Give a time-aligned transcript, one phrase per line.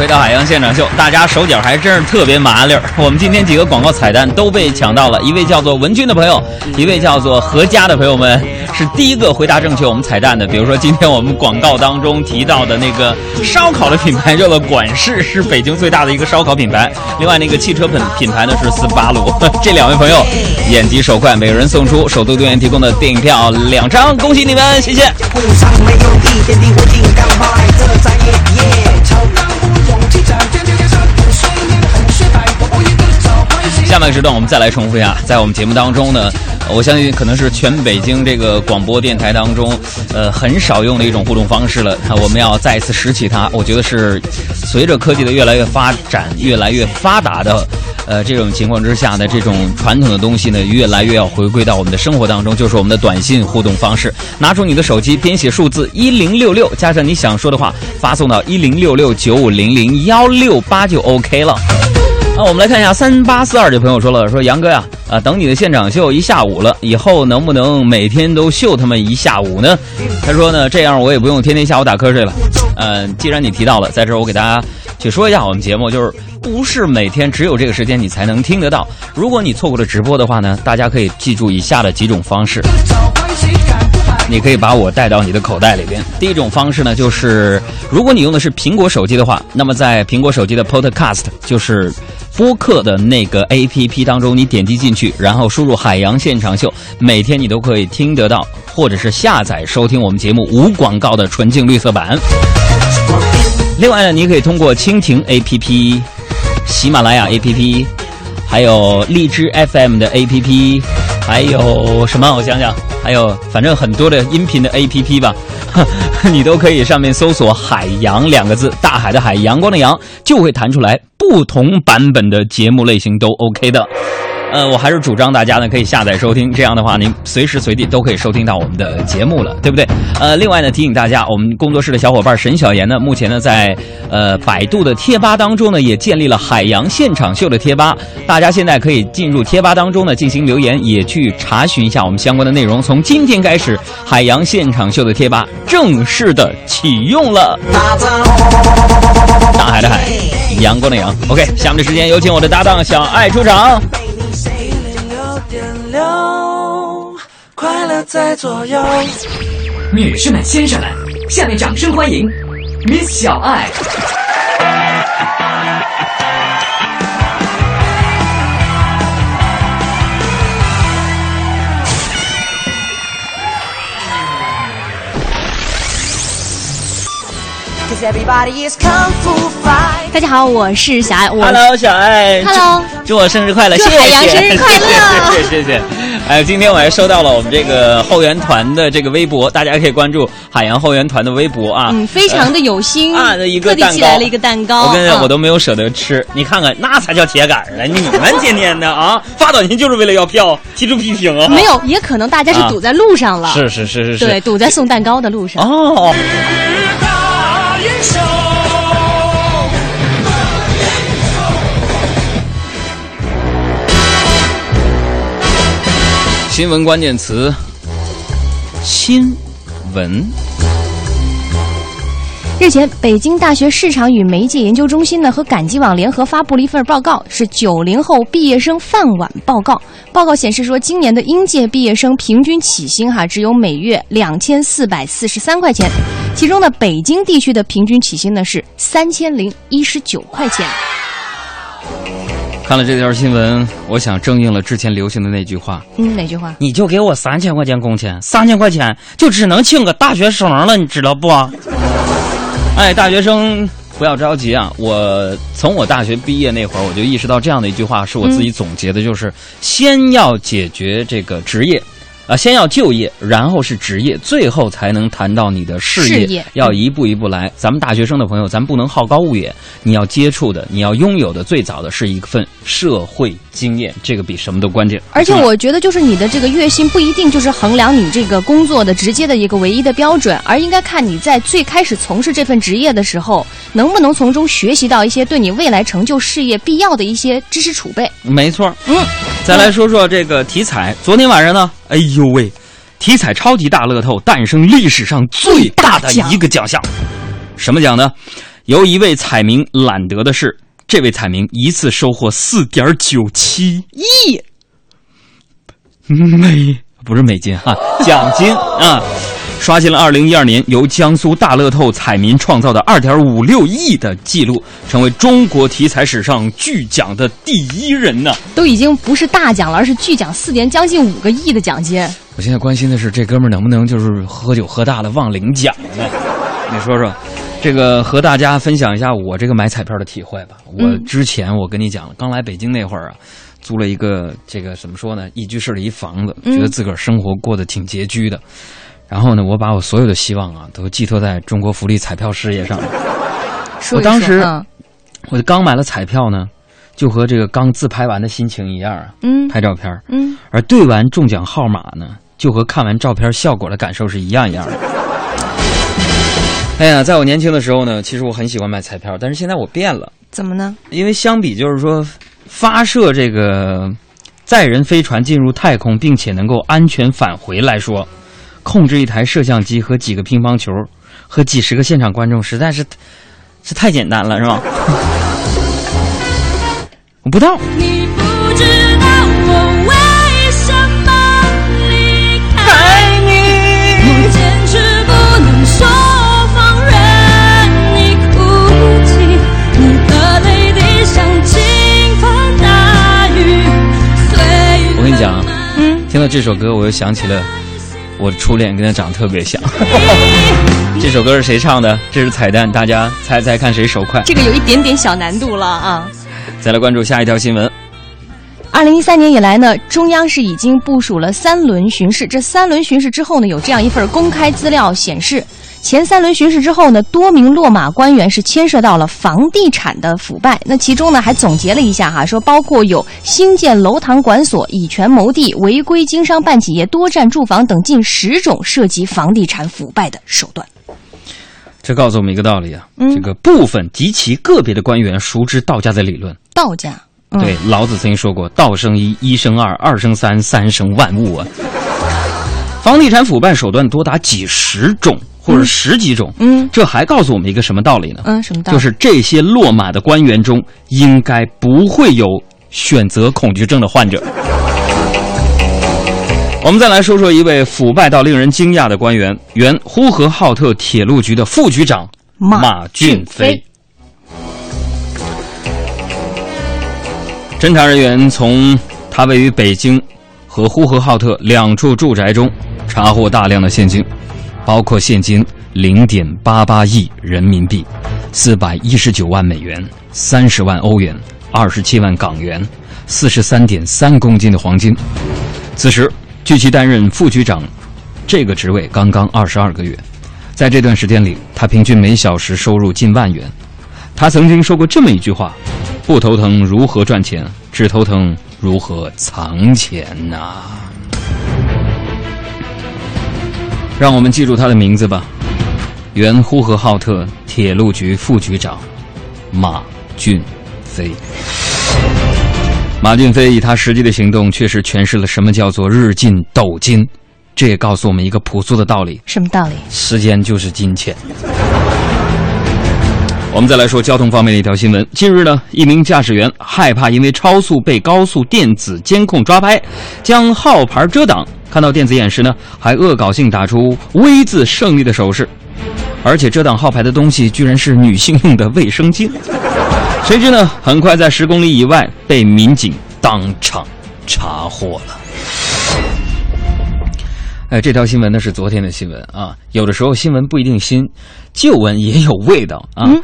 [0.00, 2.82] 回到海洋现场秀，大家手脚还真是特别麻利儿。
[2.96, 6.42] 我们今天几个广告彩蛋都被抢到了，一位叫做文军的朋友，
[6.74, 8.42] 一位叫做何佳的朋友们
[8.72, 10.46] 是第一个回答正确我们彩蛋的。
[10.46, 13.14] 比如说今天我们广告当中提到的那个
[13.44, 16.90] 烧烤的品牌叫做管事，是北京最大的一个烧烤品牌。
[17.18, 19.30] 另外那个汽车品品牌呢是斯巴鲁。
[19.62, 20.24] 这两位朋友
[20.70, 25.12] 眼疾手快，每人送出首都队员提供的电影票两张，恭喜你们，谢谢。
[34.20, 36.30] 时段我们再来重复一下，在我们节目当中呢，
[36.68, 39.72] 我相信可能是全北京这个广播电台当中，
[40.12, 41.96] 呃，很少用的一种互动方式了。
[42.20, 44.20] 我们要再一次拾起它，我觉得是
[44.52, 47.66] 随着科技的越来越发展、越来越发达的，
[48.06, 54.12] 呃，这种情况之下呢，这种传统的东西呢，越来越要回归到我们的生活当中，就是我们的短信互动方式。
[54.38, 61.54] 拿出你的手机，编写数字一零六六，加上你想说的话，发送到一零六六九五零零幺六八就 OK 了。
[62.40, 69.78] 那，我们来看一下三八四二这朋友说了，说杨哥呀，啊，等你的现场秀一下午了，以后能不能每天都秀他们一下午呢？
[70.22, 72.32] 他说呢，这样我也不用天天下午打瞌睡了。
[72.76, 74.58] 嗯、既然你提到了，在这儿我给大家
[74.98, 76.10] 去说一下我们节目，就是
[76.40, 78.88] 不是每天只有这个时间你才能听得到。
[79.14, 82.62] 如果你错过了直播的话呢，大家可以记住以下的几种方式。
[84.30, 86.00] 你可以把我带到你的口袋里边。
[86.20, 87.60] 第一种方式呢，就是
[87.90, 91.92] 如果你用的是苹果手机的话，那么在苹果手机的 Podcast，就是
[92.36, 102.18] 播客的那个 APP 当中，你点击进去，然后输入“海洋现场秀”，每天你都可以听得到，或者是下载收听我们节目无广告的纯净绿色版。
[103.78, 106.00] 另外呢，你可以通过蜻蜓 APP、
[106.66, 107.86] 喜马拉雅 APP，
[108.46, 110.82] 还有荔枝 FM 的 APP，
[111.26, 112.34] 还有什么？
[112.34, 115.34] 我想想，还有反正很多的音频的 APP 吧，
[116.30, 123.86] 你都可以上面搜索“海洋”两个字，大海的海，阳光的阳，就会弹出来不同版本的节目类型都 OK 的。
[124.52, 129.86] 呃，我还是主张大家呢可以下载收听，这样的话您随时随地都可以收听到我们的节目了，对不对？
[130.18, 133.76] 呃，另外呢提醒大家，我们工作室的小伙伴沈小妍呢，目前呢在
[134.10, 137.96] 呃百度的贴吧当中呢也建立了海洋现场秀的贴吧，
[138.26, 142.82] 大家现在可以进入贴吧当中呢进行留言，也去查询一下我们相关的内容。
[142.82, 147.56] 从今天开始，海洋现场秀的贴吧正式的启用了。
[149.56, 150.08] 大海的海，
[150.60, 151.14] 阳光的阳。
[151.28, 153.80] OK，下面的时间有请我的搭档小爱出场。
[155.90, 155.98] 被你 C 零六点
[157.12, 157.16] 六，
[157.54, 158.80] 快乐在左右。
[159.92, 160.90] 女士们、先生们，
[161.28, 162.28] 下面掌声欢迎
[162.86, 163.68] Miss 小爱。
[180.12, 184.86] 大家好，我是小爱，我 Hello，小爱 Hello 祝祝我生日快乐，谢谢，祝海洋生日快乐
[185.30, 185.82] 谢谢谢谢。
[186.26, 191.90] 哎，今天我还收到了我们这个后援团的这个微博，大家可以关注海洋后援团的微博啊。
[191.92, 196.26] 嗯，非常的有心啊的一个特地蛋糕寄来了一个蛋糕，我跟你讲，嗯我都没有舍得吃。
[196.32, 197.84] 你看看，那才叫铁杆呢！
[197.84, 201.46] 你们天天的啊， 发短信就是为了要票，提出批评啊？
[201.48, 204.26] 没有，也可能大家是堵在路上了，是是是是是。
[204.26, 205.62] 对，堵在送蛋糕的路上。
[205.62, 206.14] 哦。
[216.60, 217.50] 新闻关键词：
[218.82, 219.34] 新
[219.94, 220.22] 闻。
[222.60, 229.80] 日前，北京大学市场与媒介研究中心呢和赶集网联合发布了一份报告，是九零后毕业生饭碗报告。
[230.12, 235.88] 报告显示说，今年的应届毕业生平均起薪哈只有每月两千四百四十三块钱，
[236.36, 240.66] 其中呢，北京地区的平均起薪呢是三千零一十九块钱。
[242.70, 246.54] 看了这条新闻，我想正应了之前流行的那句话：嗯，哪句话？
[246.60, 251.28] 你就给我三千块钱工钱，三千块钱就只能请个大学生了，你知道不？
[252.76, 253.68] 哎，大学生
[253.98, 254.72] 不要着急啊！
[254.76, 261.82] 我从我大学毕业那会儿，我就意识到这样的一句话是我自己总结的，就是先要解决这个职业。
[262.30, 266.20] 啊，先要就业，然后是职业，最后才能谈到你的事业。
[266.20, 267.50] 事业要一步一步来。
[267.56, 269.52] 咱们大学生的朋友，咱不能好高骛远。
[269.82, 275.02] 你要接触的，你要拥有的，最早的是一份社会经验，这个比什么都关键。
[275.10, 288.08] 而且我觉得，就是你的这个月薪不一定就是衡量你这个工作的直接的一个唯一的标准，而应该看你在最开始从事这份职业的时候，能不能从中学习到一些对你未来成就事业必要的一些知识储备。
[288.22, 289.04] 没错，嗯，
[289.42, 290.94] 再来说说这个体彩。
[291.02, 292.50] 昨天晚上呢，哎呦喂，
[293.00, 296.80] 体彩超级大乐透诞生历史上最大的一个奖项，
[297.56, 298.12] 什么奖呢？
[298.66, 300.56] 由一位彩民揽得的是，
[300.86, 304.40] 这位彩民一次收获四点九七亿，
[306.06, 309.02] 美不是美金哈、奖金啊，
[309.60, 318.34] 刷新了二零一二年由江苏大乐透彩民创造的二点五六亿的记录，成为中国体彩史上巨奖的第一人呢。
[318.54, 322.02] 都已经不是大奖了，而是巨奖四年，将近五个亿的奖金。
[322.36, 326.08] 我现在关心的是，这哥们能不能就是喝酒喝大了忘领奖呢？
[326.72, 327.14] 你说说，
[327.60, 330.56] 这个和大家分享一下我这个买彩票的体会吧。
[330.64, 333.14] 我之前我跟你讲了，刚来北京那会儿啊，
[333.60, 338.40] 租了一个这个怎么说呢，一居室的一房子，觉得自个儿生活过得挺拮据的。
[339.10, 342.78] 然后呢，我把我所有的希望啊，都寄托在中国福利彩票事业上。
[343.90, 344.40] 我当时
[345.30, 346.46] 我刚买了彩票呢，
[346.94, 349.48] 就和这个刚自拍完的心情一样啊，嗯。
[349.48, 350.00] 拍照片儿。
[350.08, 354.72] 嗯，而对完中奖号码呢，就和看完照片效果的感受是一样一样的。
[356.78, 360.76] 哎呀，在我年轻的时候呢，其实我很喜欢买彩票，但是现在我变了，怎么呢？
[360.90, 362.06] 因为相比就是说
[362.46, 363.90] 发射这个
[364.44, 368.06] 载人飞船进入太空，并且能够安全返回来说，
[368.62, 370.70] 控制一台摄像机和几个乒乓球
[371.28, 372.84] 和几十个现场观众，实在是
[373.62, 374.60] 是太简单了，是吧？
[377.22, 377.56] 我不到。
[377.76, 378.22] 你不
[378.54, 378.64] 知
[378.98, 379.06] 道
[379.46, 379.52] 我
[379.86, 379.94] 为
[380.50, 380.72] 什
[381.04, 381.10] 么
[381.88, 382.58] 离开
[383.26, 383.30] 你，
[384.06, 384.70] 我坚持
[385.04, 385.10] 不
[385.44, 385.86] 能说
[386.54, 386.90] 放任
[387.94, 387.96] 你
[388.32, 388.34] 哭
[389.04, 389.10] 泣，
[389.78, 390.10] 你的
[390.40, 391.60] 泪滴像倾
[392.20, 393.38] 盆大雨。
[394.30, 394.32] 随
[394.96, 395.44] 我跟你讲啊
[395.76, 397.42] 嗯，听到这首歌，我又想起了
[398.20, 399.60] 我的初恋，跟他长得特别像。
[401.00, 401.98] 这首歌是谁唱的？
[402.12, 404.22] 这是彩蛋，大家猜猜看谁手快？
[404.26, 406.06] 这个有一点点小难度了啊。
[406.60, 407.70] 再来关注下一条新闻。
[408.70, 412.26] 二零一三年以来呢，中央是已经部署了三轮巡视。
[412.26, 415.42] 这三轮巡视之后呢，有这样一份公开资料显示，
[415.82, 420.60] 前三轮巡视之后呢，多名落马官员是牵涉到了房地产的腐败。
[420.64, 430.66] 那其中呢，还总结了一下哈，说包括有兴建楼堂馆所、以权谋地、违规经商办企业、多占住房等近十种涉及房地产腐败的手段。
[431.82, 436.36] 这告诉我们一个道理啊，嗯这个部分极其个别的官员熟知道家的理论。
[436.54, 436.92] 道家，
[437.30, 441.46] 嗯、对，老子曾经说过：“道生一，一生二，二生三，三生万物啊。”
[442.82, 448.22] 房地产腐败手段多达几十种或者十几种，嗯这还告诉我们一个什么道理呢？
[448.24, 448.76] 嗯，什么道理？
[448.76, 452.26] 就是这些落马的官员中，应该不会有
[452.70, 454.22] 选择恐惧症的患者。
[456.62, 462.06] 我们再来说说一位腐败到令人惊讶的官员——原呼和浩特铁路局的副局长
[462.38, 463.62] 马俊飞。
[467.58, 468.78] 侦查人员从
[469.10, 470.00] 他位于北京
[470.46, 472.50] 和呼和浩特两处住宅中
[473.02, 474.04] 查获大量的现金，
[474.66, 475.42] 包括现金
[475.72, 477.82] 零点八八亿人民币、
[478.30, 479.82] 四百一十九万美元、
[480.12, 481.16] 三十万欧元、
[481.50, 482.62] 二十七万港元、
[483.06, 484.94] 四十三点三公斤的黄金。
[485.76, 486.12] 此时，
[486.44, 487.62] 据其担任副局长
[488.26, 489.96] 这个职位刚刚二十二个月，
[490.54, 493.50] 在这段时间里，他平均每小时收入近万元。
[494.14, 495.56] 他曾经说过这么一句话
[496.06, 500.66] ：“不头疼如何赚钱，只头疼如何藏钱呐、
[504.00, 505.22] 让我们记住他的名字吧，
[506.14, 508.78] 原呼和浩特铁路局副局长
[509.52, 509.82] 马
[510.16, 510.40] 俊
[510.82, 511.12] 飞。
[513.02, 517.06] 马俊飞以他实际的行动，确实诠释了什么叫做日进斗金。
[517.54, 519.74] 这也告诉我们一个朴素的道理：什么道理？
[519.90, 521.14] 时间就是金钱。
[523.52, 525.04] 我们再来说交通方面的一条新闻。
[525.12, 529.80] 近日呢，一名驾驶员害怕因为超速被高速电子监控抓拍，
[530.22, 531.44] 将号牌遮挡。
[531.68, 535.48] 看到电子眼时呢，还恶搞性打出““V” ”字胜利的手势，
[536.22, 539.28] 而且遮挡号牌的东西居然是女性用的卫生巾。
[540.24, 543.84] 谁知呢，很快在十公里以外被民警当场
[544.26, 545.19] 查获了。
[547.70, 549.56] 哎，这条新闻呢是昨天的新闻啊。
[549.72, 551.08] 有的时候新闻不一定新，
[551.52, 553.04] 旧闻也有味道啊。
[553.06, 553.22] 嗯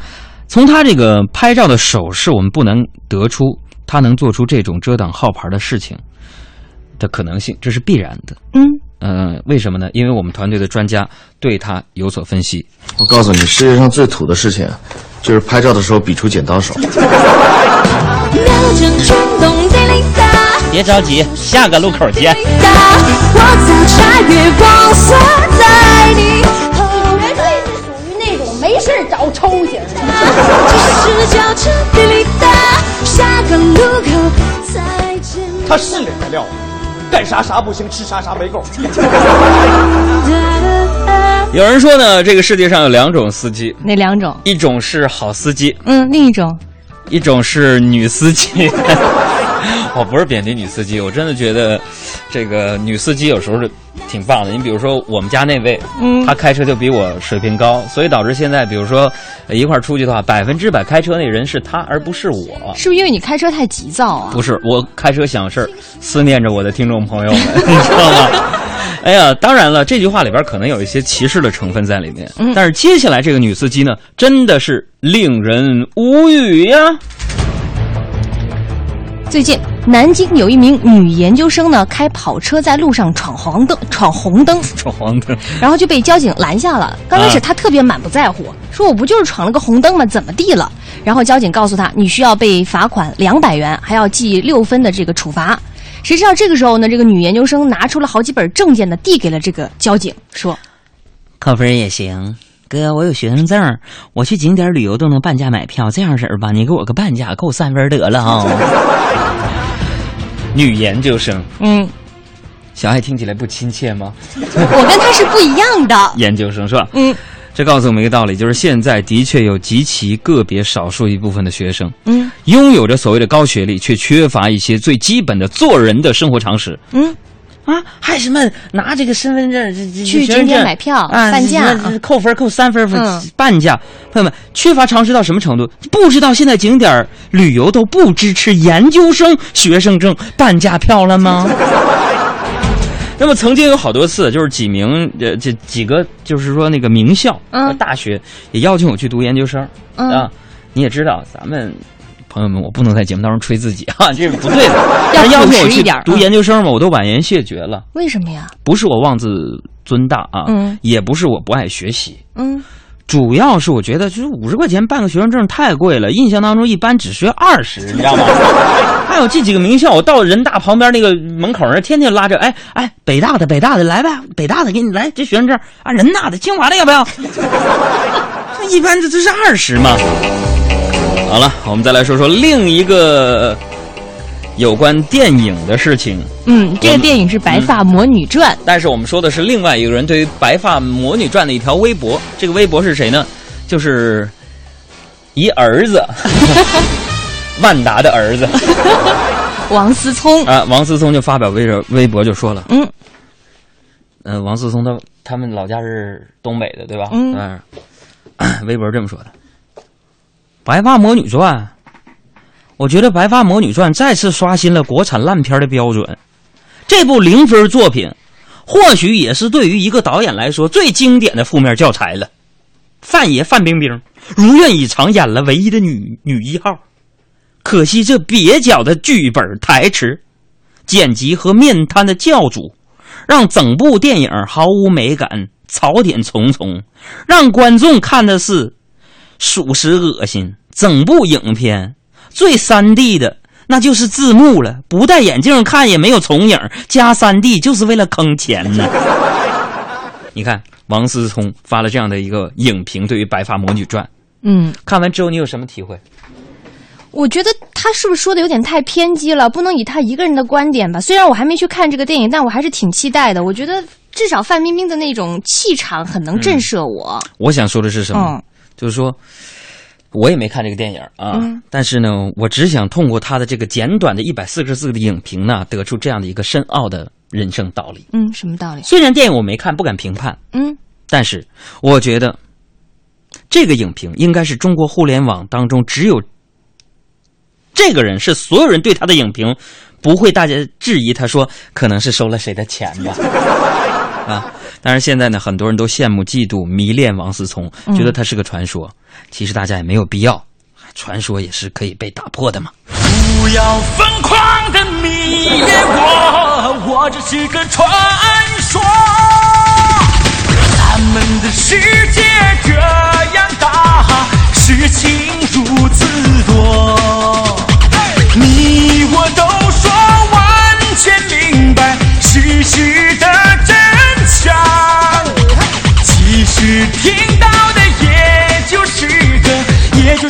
[0.49, 3.43] 从他这个拍照的手势，我们不能得出
[3.85, 5.97] 他能做出这种遮挡号牌的事情
[6.97, 8.33] 的可能性，这是必然的。
[8.53, 8.65] 嗯，
[8.99, 9.89] 呃，为什么呢？
[9.91, 11.05] 因为我们团队的专家
[11.41, 12.65] 对他有所分析。
[12.97, 14.65] 我告诉你，世界上最土的事情，
[15.21, 16.73] 就是拍照的时候比出剪刀手。
[20.71, 22.33] 别着急，下个路口见。
[22.33, 22.67] 叮哒，
[23.33, 25.17] 我早查月光锁
[25.57, 25.61] 在
[26.13, 26.43] 你
[26.77, 26.79] 后
[27.19, 29.81] 绝对是属于那种没事找抽型的。
[31.03, 32.45] 这是轿车滴哩哒，
[33.03, 34.09] 下个路口
[34.73, 35.41] 再见。
[35.67, 36.45] 他是脸的料，
[37.09, 38.63] 干啥啥不行，吃啥啥没够。
[41.53, 44.35] 有人说呢，这个世界上有两种司机，哪两种？
[44.43, 46.59] 一种是好司机，嗯，另一种
[47.09, 48.69] 一种是女司机。
[49.97, 51.79] 我不是贬低女司机，我真的觉得
[52.29, 53.69] 这个女司机有时候是
[54.07, 54.51] 挺棒的。
[54.51, 59.11] 你比如说我们家那位，嗯她开车就比我水平高，所以导致现在比如说
[59.47, 62.73] 呃一块儿出去的话，百分之百开车那人是她，而不是我。
[62.75, 64.29] 是不是因为你开车太急躁啊？
[64.31, 68.43] 不是我开车想事儿，思念着我的听众朋友们， 你知道吗？
[69.03, 76.77] 哎呀，当然了，这句话里边可能有一些歧视的成分在里面，嗯但是接下来这个女司机呢，真的是令人无语呀。
[79.29, 86.97] 最近，南京有一名女研究生呢，开跑车在路上闯黄灯，闯红灯，闯黄灯，然后就被交警拦下了。
[87.09, 90.05] 刚开始啊她特别满不在乎，说我不就是闯了个红灯吗？
[90.05, 90.71] 怎么地了？
[91.03, 95.59] 然后交警告诉她，你需要被罚款两百元，还要记六分的这个处罚。
[96.03, 100.57] 谁知道这个时候呢，这个女研究生拿出了好几本证件呢，递给了这个交警，说
[101.37, 102.35] 扣分也行。
[102.67, 103.79] 哥，我有学生证儿，
[104.13, 105.89] 我去景点旅游都能半价买票。
[105.89, 108.45] 这样式儿吧，你给我个半价，扣三分得了哈。
[110.53, 111.87] 女研究生，：“嗯，
[112.73, 114.13] 小爱听起来不亲切吗？
[114.35, 115.95] 我跟她是不一样的。
[116.17, 116.87] 研究生是吧？
[116.93, 117.15] 嗯
[117.53, 126.77] 这告诉我们一个道理，就是现在的确有极其个别少数一部分的学生，嗯拥有着所谓的高学历，却缺乏一些最基本的做人的生活常识。
[126.91, 127.15] 嗯，
[127.67, 128.39] 啊，还什么
[128.71, 129.73] 拿这个身份证
[130.05, 133.79] 去景点买票啊，半价扣分扣三分分、嗯半价。
[134.11, 135.69] 朋友们，缺乏常识到什么程度？
[135.91, 141.45] 不知道现在景点儿旅游都不支持研究生学生证半价票了吗？
[143.19, 148.19] 那么曾经有好多次，就是几名呃这几个就是说那个名校、嗯呃大学
[148.51, 150.29] 也邀请我去读研究生、嗯啊。
[150.73, 151.73] 你也知道，咱们
[152.37, 154.75] 朋友们，我不能在节目当中吹自己啊， 这是不对的。
[155.15, 157.83] 要人邀请我去读嗯研究生嘛，我都婉言谢绝了。
[157.93, 158.47] 为什么呀？
[158.63, 159.27] 不是我妄自
[159.85, 162.63] 尊大啊，嗯也不是我不爱学习，嗯，
[163.07, 168.23] 主要是我觉得就是五十块钱办个学生证太贵了，印象当中一般只需要二十，你知道吗？
[169.09, 177.07] 还有这几个名校，我到人大旁边那个门口那天天拉着，哎哎，北大的北大的来呗，北大的给你来这学生证啊，人大的清华的要不要？
[178.59, 179.95] 这一般这这是二十嘛。
[181.37, 183.55] 好了，我们再来说说另一个
[184.55, 186.19] 有关电影的事情。
[186.47, 188.55] 嗯，这个电影是《白发魔女传》。
[188.65, 192.19] 但是我们说的是另外一个人对于《白发魔女传》的一条微博。
[192.39, 193.23] 这个微博是谁呢？
[193.67, 194.27] 就是
[195.35, 196.03] 一儿子，
[197.61, 198.49] 万达的儿子
[199.69, 200.65] 王思聪，啊。
[200.67, 202.89] 王思聪就发表微微博就说了，嗯，
[204.23, 207.09] 呃，王思聪他他们老家是东北的，对吧？
[207.11, 207.59] 嗯
[208.37, 209.25] 嗯， 微博这么说的：
[210.67, 211.55] 《白发魔女传》，
[212.75, 216.17] 我觉得《白发魔女传》再次刷新了国产烂片的标准。
[216.85, 218.11] 这部零分作品，
[218.65, 222.29] 或许也是对于一个导演来说最经典的负面教材了。
[223.01, 224.01] 范爷范冰冰
[224.35, 226.77] 如愿以偿演了唯一的女女一号，
[227.63, 230.19] 可惜这蹩脚的剧本台词、
[230.85, 232.75] 剪辑和面瘫的教主，
[233.25, 235.29] 让整部电影毫无美感，
[235.69, 236.83] 槽点重重，
[237.25, 238.73] 让观众看的是
[239.39, 240.55] 属实恶心。
[240.73, 241.95] 整部影片
[242.29, 248.87] 最三 D 的那就是字幕了，不戴眼镜看也没有重影，加三 D 就是为了坑钱呢。
[250.33, 254.03] 你看，王思聪发了这样的一个影评，对于《白发魔女传》，
[254.43, 255.99] 嗯，看完之后你有什么体会？
[257.09, 259.49] 我觉得他是不是说的有点太偏激了？
[259.49, 261.01] 不能以他一个人的观点吧。
[261.01, 263.43] 虽然我还没去看这个电影，但我还是挺期待的。
[263.43, 267.19] 我觉得至少范冰冰的那种气场很能震慑我。
[267.39, 268.21] 我想说的是什么？
[268.35, 268.43] 嗯
[268.77, 269.13] 就是说，
[270.13, 278.05] 我也没看这个电影啊，嗯但是呢，我只想通过他的这个简短的一百四十字的影评呢，得出这样的一个深奥的人生道理。
[278.13, 278.81] 嗯，什么道理？
[278.83, 280.77] 虽然电影我没看，不敢评判，嗯
[281.09, 281.45] 但是
[281.81, 282.37] 我觉得
[283.49, 286.21] 这个影评应该是中国互联网当中只有
[287.73, 289.55] 这个人是所有人对他的影评
[290.01, 293.15] 不会大家质疑他说可能是收了谁的钱吧。
[294.27, 294.45] 啊！
[294.81, 298.89] 但是现在呢，很多人都羡慕、嫉妒、迷恋王思聪，觉得他是个传说。
[299.31, 300.43] 其实大家也没有必要，
[300.93, 302.69] 传说也是可以被打破的嘛。
[302.87, 307.89] 不要疯狂的迷恋我，我只是个传
[308.59, 308.81] 说。
[310.77, 311.79] 他们的世
[312.11, 312.21] 界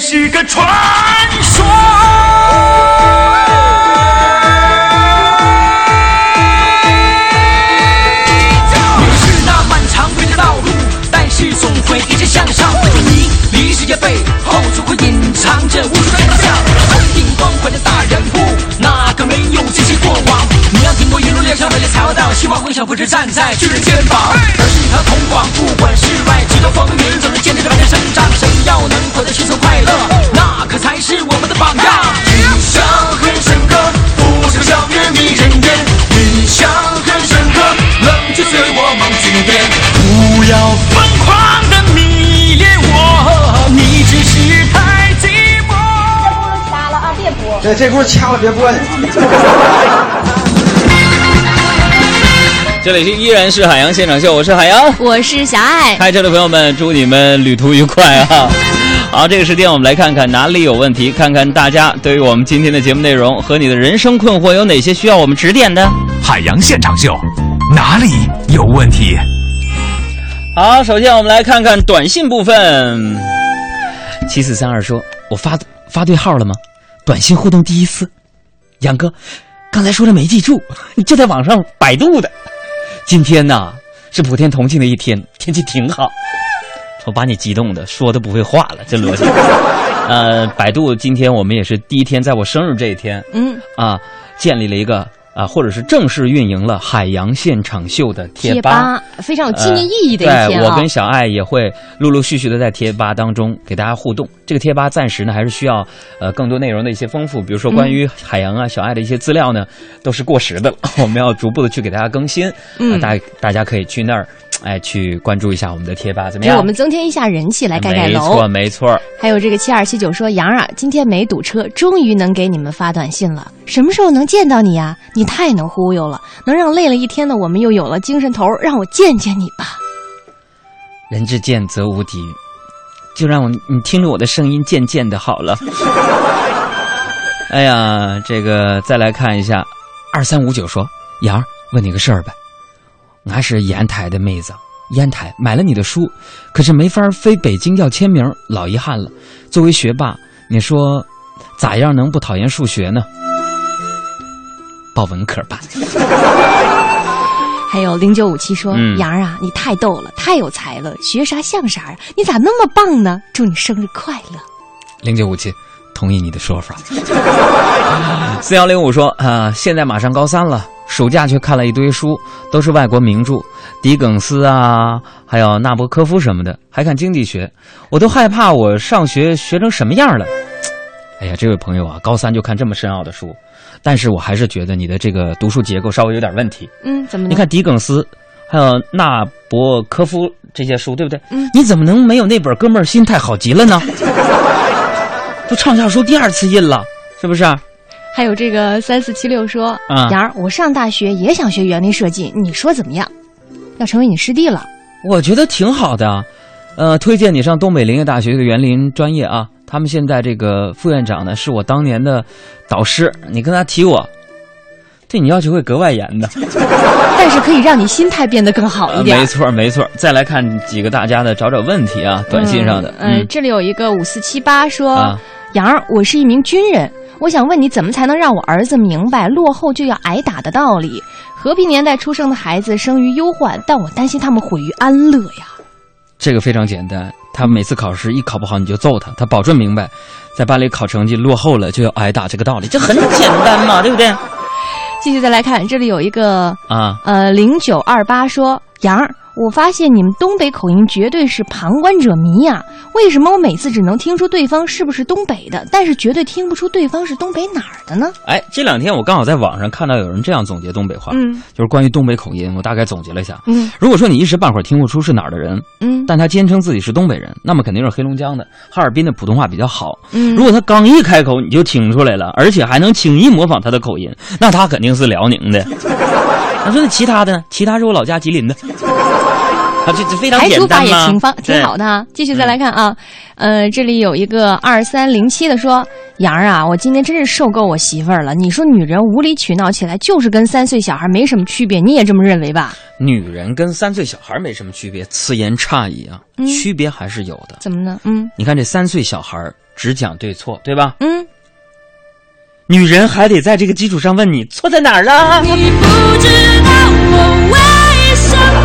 [0.10, 0.66] 是个传
[22.78, 28.24] 想不知站在巨人肩膀，而是与他通往不管世外几多风云，总能坚持着万年生长。
[28.38, 29.92] 谁要能活得轻松快乐，
[30.32, 31.86] 那可才是我们的榜样。
[32.28, 32.84] 印象
[33.18, 33.76] 很深刻，
[34.18, 35.74] 不是校园迷人眼，
[36.12, 36.70] 印象
[37.02, 37.60] 很深刻，
[38.06, 39.58] 冷却随我梦去那边。
[39.98, 41.34] 不要疯狂
[41.72, 45.74] 的迷恋我，你只是太寂寞。
[46.70, 47.60] 掐了啊，别播。
[47.64, 48.70] 这这轱辘掐了别播。
[52.88, 54.98] 这里是依然是海洋现场秀，我是海洋。
[54.98, 55.98] 我是小爱。
[55.98, 58.50] 开车的朋友们，祝你们旅途愉快啊！
[59.12, 65.86] 好，这个时间我们来看看哪里有问题，看看大家对于我们今天的节目内容和你的人生困惑有哪些需要我们指点的。
[66.24, 67.14] 海洋现场秀，
[67.76, 68.10] 哪里
[68.56, 69.18] 有问题？
[70.56, 73.18] 好，首先我们来看看短信部分。
[74.30, 76.56] 七四三二说：“我发发对号了吗？
[77.06, 78.10] 短信互动第一次。”
[78.80, 79.12] 杨哥，
[79.74, 80.58] 刚才说的没记住，
[80.96, 82.32] 你就在网上百度的。
[83.08, 83.74] 今天呐
[84.12, 86.12] 是普天同庆的一天，天气挺好。
[87.08, 89.24] 我把你激动的说的不会话了，这逻辑。
[90.10, 93.98] 呃，百度今天我们也是第一天，在我生日这一天，嗯，啊，
[94.38, 100.64] 建立了一个啊，或者是正式运营了海洋现场秀的贴贴吧非常有纪念意义的一呃天啊。
[100.64, 104.28] 对我跟小爱也会陆陆续续的在贴吧当中给大家互动。
[104.48, 105.86] 这个贴吧暂时呢还是需要
[106.20, 109.64] 呃更多内容的一些丰富，比如说关于海洋啊、小爱的一些资料呢
[110.02, 112.52] 都是过时的了， 我们要逐步的去给大家更新。
[112.80, 114.28] 嗯呃大大家可以去那儿
[114.64, 116.56] 哎去关注一下我们的贴吧，怎么样？
[116.56, 118.48] 给我们增添一下人气，来盖盖楼没错。
[118.48, 119.02] 没错。
[119.20, 123.52] 还有这个七二七九说：“杨儿啊，今天没堵车，终于能给你们发短信了。
[123.66, 128.60] 什么时候能见到你呀、你太能忽悠了，能让累了一天的我们又有了精神头儿。
[128.62, 129.78] 让我见见你吧。
[131.12, 132.18] 人至贱则无敌，
[133.16, 135.58] 就让我你听着我的声音渐渐的好了。
[137.52, 139.64] 哎呀，这个再来看一下，
[140.12, 140.86] 二三五九说，
[141.22, 142.34] 杨儿问你个事儿呗，
[143.30, 144.54] 俺是烟台的妹子，
[144.92, 146.10] 烟台买了你的书，
[146.54, 149.10] 可是没法飞北京要签名，老遗憾了。
[149.50, 150.16] 作为学霸，
[150.50, 151.06] 你说
[151.58, 153.02] 咋样能不讨厌数学呢？
[154.96, 155.60] 报文科吧。
[157.70, 161.98] 还有零九五七说：“嗯杨儿啊，你太逗了，太有才了，学啥像啥呀？
[162.16, 163.22] 你咋那么棒呢？
[163.34, 164.40] 祝你生日快乐。
[165.02, 165.54] 零九五七，
[165.98, 166.76] 同意你的说法。
[168.40, 172.16] 四幺零五说啊，现在马上高三了，暑假去看了一堆书，
[172.52, 173.42] 都是外国名著，
[173.82, 177.52] 狄更斯啊，还有纳博科夫什么的，还看经济学，
[177.90, 180.26] 我都害怕我上学学成什么样了。
[181.20, 183.36] 哎呀，这位朋友啊，高三就看这么深奥的书，
[183.82, 186.70] 但是我还是觉得你的这个读书结构稍微有点问题。
[186.86, 187.28] 嗯，怎么？
[187.28, 188.08] 你看狄更斯，
[188.52, 191.20] 还有纳博科夫这些书，对不对？
[191.32, 193.82] 嗯你怎么能没有那本《哥们儿心态好极了》呢？
[195.50, 196.84] 都畅销书第二次印了，
[197.22, 197.44] 是不是？
[198.16, 203.10] 还有这个三四七六说：啊杨儿，我上大学也想学园林设计，你说怎么样？
[203.78, 204.66] 要成为你师弟了。
[205.08, 206.24] 我觉得挺好的，
[206.76, 209.48] 呃，推荐你上东北林业大学的园林专业啊。
[209.68, 212.24] 他们现在这个副院长呢，是我当年的
[212.68, 214.10] 导师，你跟他提我，
[215.08, 216.28] 对你要求会格外严的。
[217.20, 219.18] 但是可以让你心态变得更好一点。
[219.18, 219.88] 呃没错没错。
[219.96, 225.20] 再来看几个大家的找找问题啊，短信上的，嗯，呃这里有一个五四七八说：“啊
[225.54, 231.02] 杨儿，我是一名军人，我想问你怎么才能让我儿子明白落后就要挨打的道理？
[231.36, 235.48] 和平年代出生的孩子生于忧患，但我担心他们毁于安乐呀。
[236.18, 239.90] 这个非常简单，他每次考试一考不好你就揍他，他保证明白，
[240.36, 244.14] 在班里考成绩落后了就要挨打这个道理，这很简单嘛，对不对？
[245.00, 252.64] 继续再来看，这里有一个啊，呃零九二八说：杨儿，我发现你们东北口音绝对是旁观者迷呀、
[252.96, 258.12] 为什么我每次只能听出对方是不是东北的，但是绝对听不出对方是东北哪儿的呢？
[258.26, 263.40] 哎，这两天我刚好在网上看到有人这样总结东北话，嗯就是关于东北口音，我大概总结了一下。
[263.46, 269.94] 嗯如果说你一时半会儿听不出是哪儿的人，嗯但他坚称自己是东北人，那么肯定是黑龙江的、哈尔滨的普通话比较好。
[270.14, 275.64] 嗯如果他刚一开口你就听出来了，而且还能轻易模仿他的口音，那他肯定是辽宁的。
[276.66, 277.44] 他说那其他的呢？
[277.50, 278.56] 其他是我老家吉林的。
[279.88, 282.06] 啊， 这这非常排除法也挺方挺好的啊。
[282.14, 282.96] 继续再来看啊，
[283.36, 288.36] 呃，这里有一个二三零七的说，杨儿啊，我今天真是受够我媳妇儿了。
[288.36, 292.74] 你说女人无理取闹起来就是跟三岁小孩没什么区别，你也这么认为吧？
[293.00, 297.58] 女人跟三岁小孩没什么区别，此言差矣啊，嗯区别还是有的。
[297.62, 298.00] 怎么呢？
[298.04, 299.38] 嗯你看这三岁小孩
[299.76, 300.96] 只讲对错，对吧？
[301.00, 301.26] 嗯，
[302.68, 305.40] 女人还得在这个基础上问你错在哪儿了。
[305.42, 305.86] 你不
[306.20, 306.28] 知
[306.64, 306.72] 道
[307.12, 307.18] 我
[307.54, 307.58] 为
[308.16, 308.57] 什么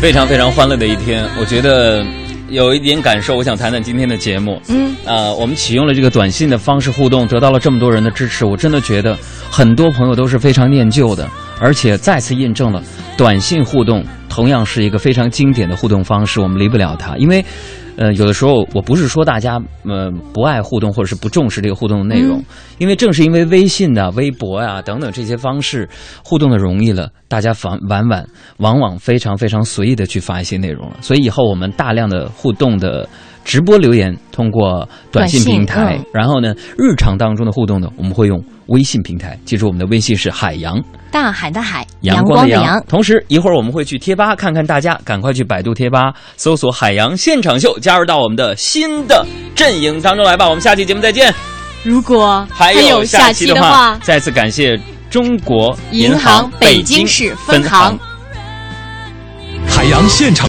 [0.00, 2.02] 非常非常欢乐的一天，我觉得
[2.48, 4.58] 有一点感受，我想谈谈今天的节目。
[4.68, 9.14] 嗯，呃，我们启用了这个短信的方式互动，得到了这么多人的支持，我真的觉得
[9.50, 11.28] 很多朋友都是非常念旧的，
[11.60, 12.82] 而且再次印证了
[13.14, 17.44] 短信互动同样是一个非常经典的互动方式，我们离不了它，因为。
[17.96, 22.44] 呃，有的时候我不是说大家呃不爱互动或者是不重视这个互动的内容，嗯。
[22.78, 25.88] 因为正是因为微信呐、微博呀、等等这些方式
[26.24, 28.26] 互动的容易了，大家反往往
[28.58, 33.06] 往往非常非常随意的去发一些内容了，所以以后我们大量的互动的
[33.44, 42.80] 直播留言通过短信平台，嗯然后呢日常当中的互动呢我们会用微信平台，记住我们的微信是海洋大海的海，阳光的阳。
[42.86, 49.26] 同时，一会儿我们会去贴吧看看大家，赶快去百度贴吧搜索“海洋现场秀”，加入到我们的新的
[49.56, 50.48] 阵营当中来吧。
[50.48, 51.34] 我们下期节目再见。
[51.82, 54.78] 如果还有下期的话，再次感谢
[55.10, 57.98] 中国银行行北京市分行行。
[59.66, 60.48] 海洋现场。